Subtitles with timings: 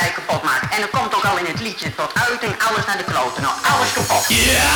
[0.00, 0.74] kapot maakt.
[0.74, 3.42] En dat komt ook al in het liedje tot uiting, alles naar de kloten.
[3.42, 4.24] Nou, alles kapot.
[4.28, 4.72] Ja!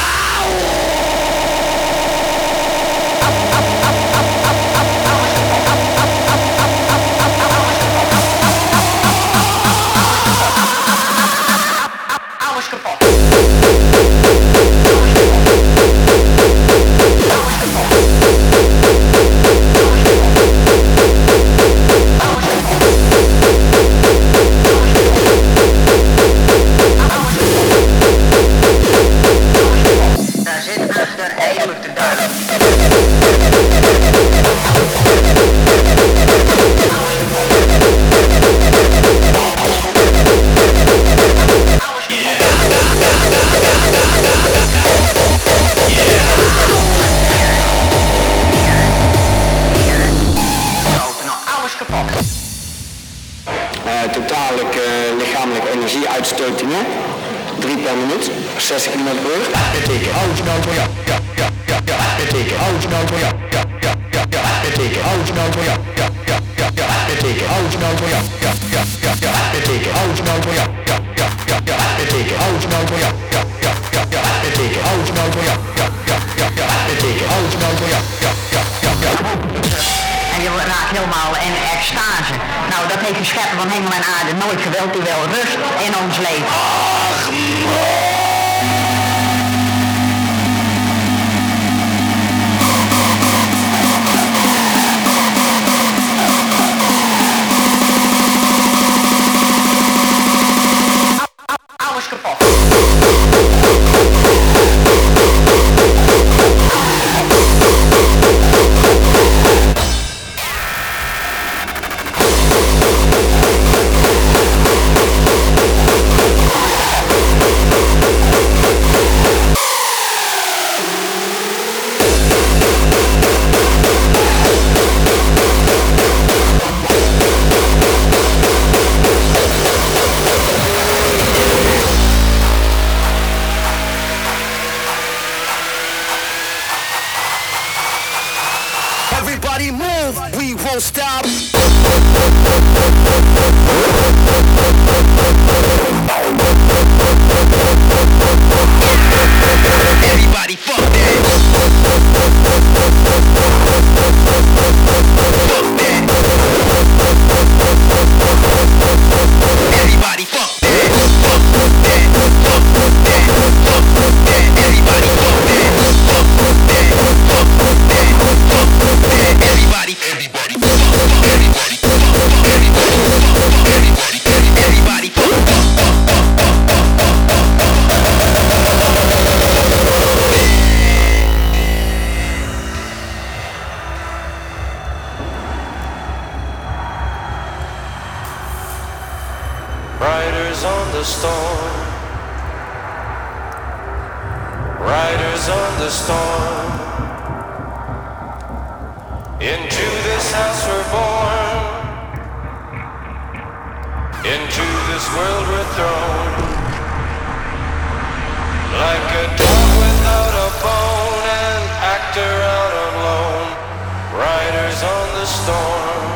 [215.49, 216.11] storm.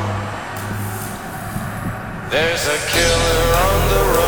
[2.31, 4.22] There's a killer on the road.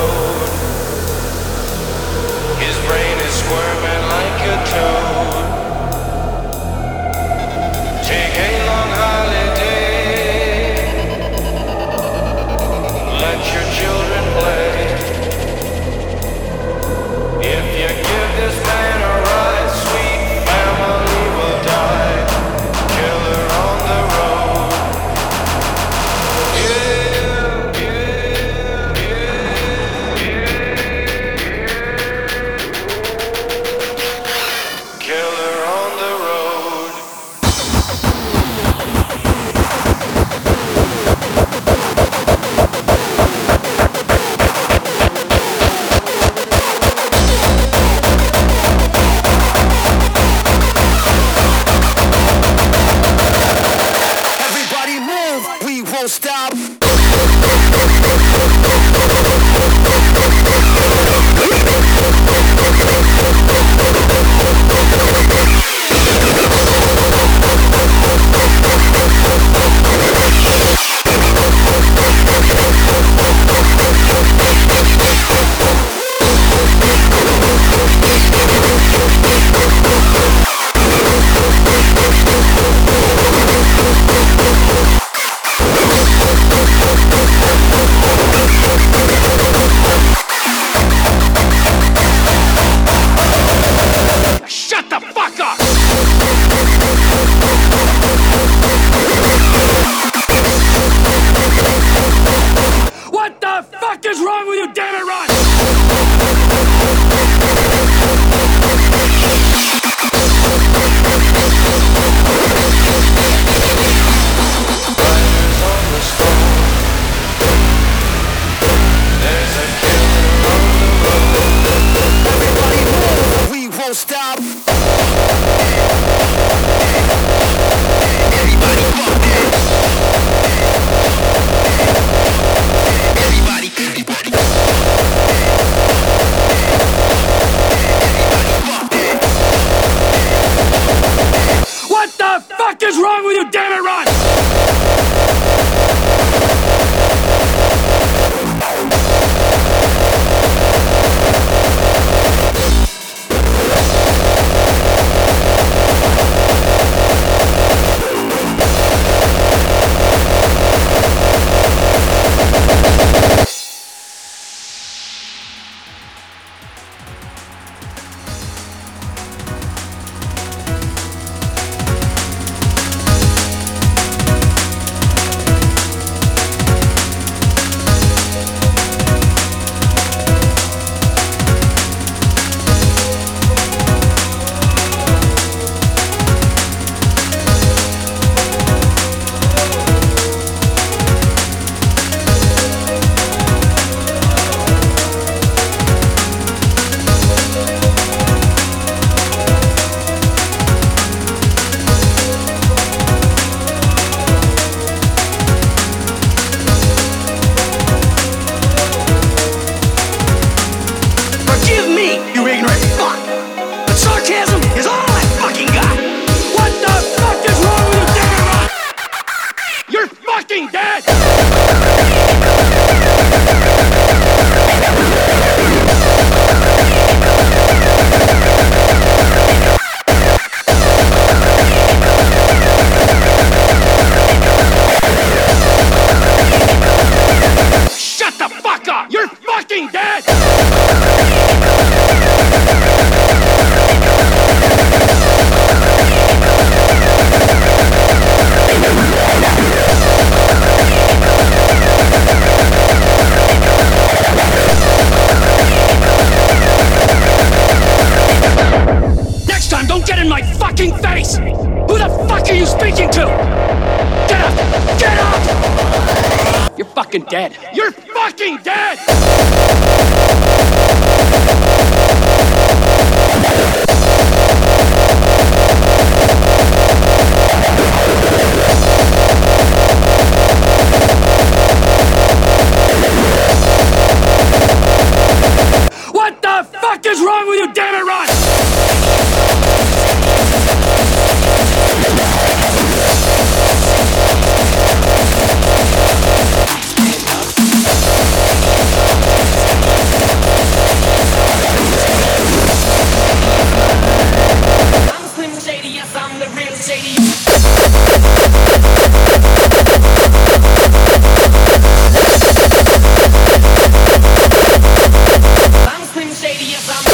[316.87, 317.14] Yes, I'm.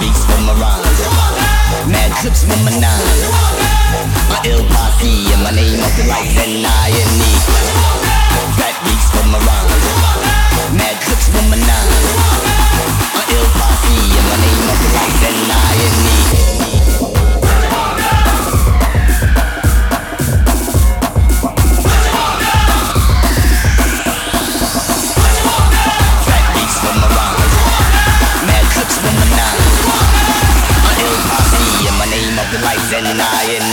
[0.00, 0.54] beats for my.
[1.90, 2.70] Mad trips for my.
[4.30, 7.32] My ill posse and my name up in lights and I and me.
[8.58, 9.38] Bad beats for my.
[10.78, 11.58] Mad trips for my.
[13.14, 16.77] My ill posse and my name up in lights and I and me.
[32.76, 33.68] and i and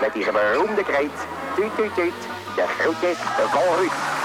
[0.00, 1.18] met die beroemde kreet.
[1.54, 2.20] Tuut, tuut, tuut.
[2.54, 4.17] De groetjes, de volruut.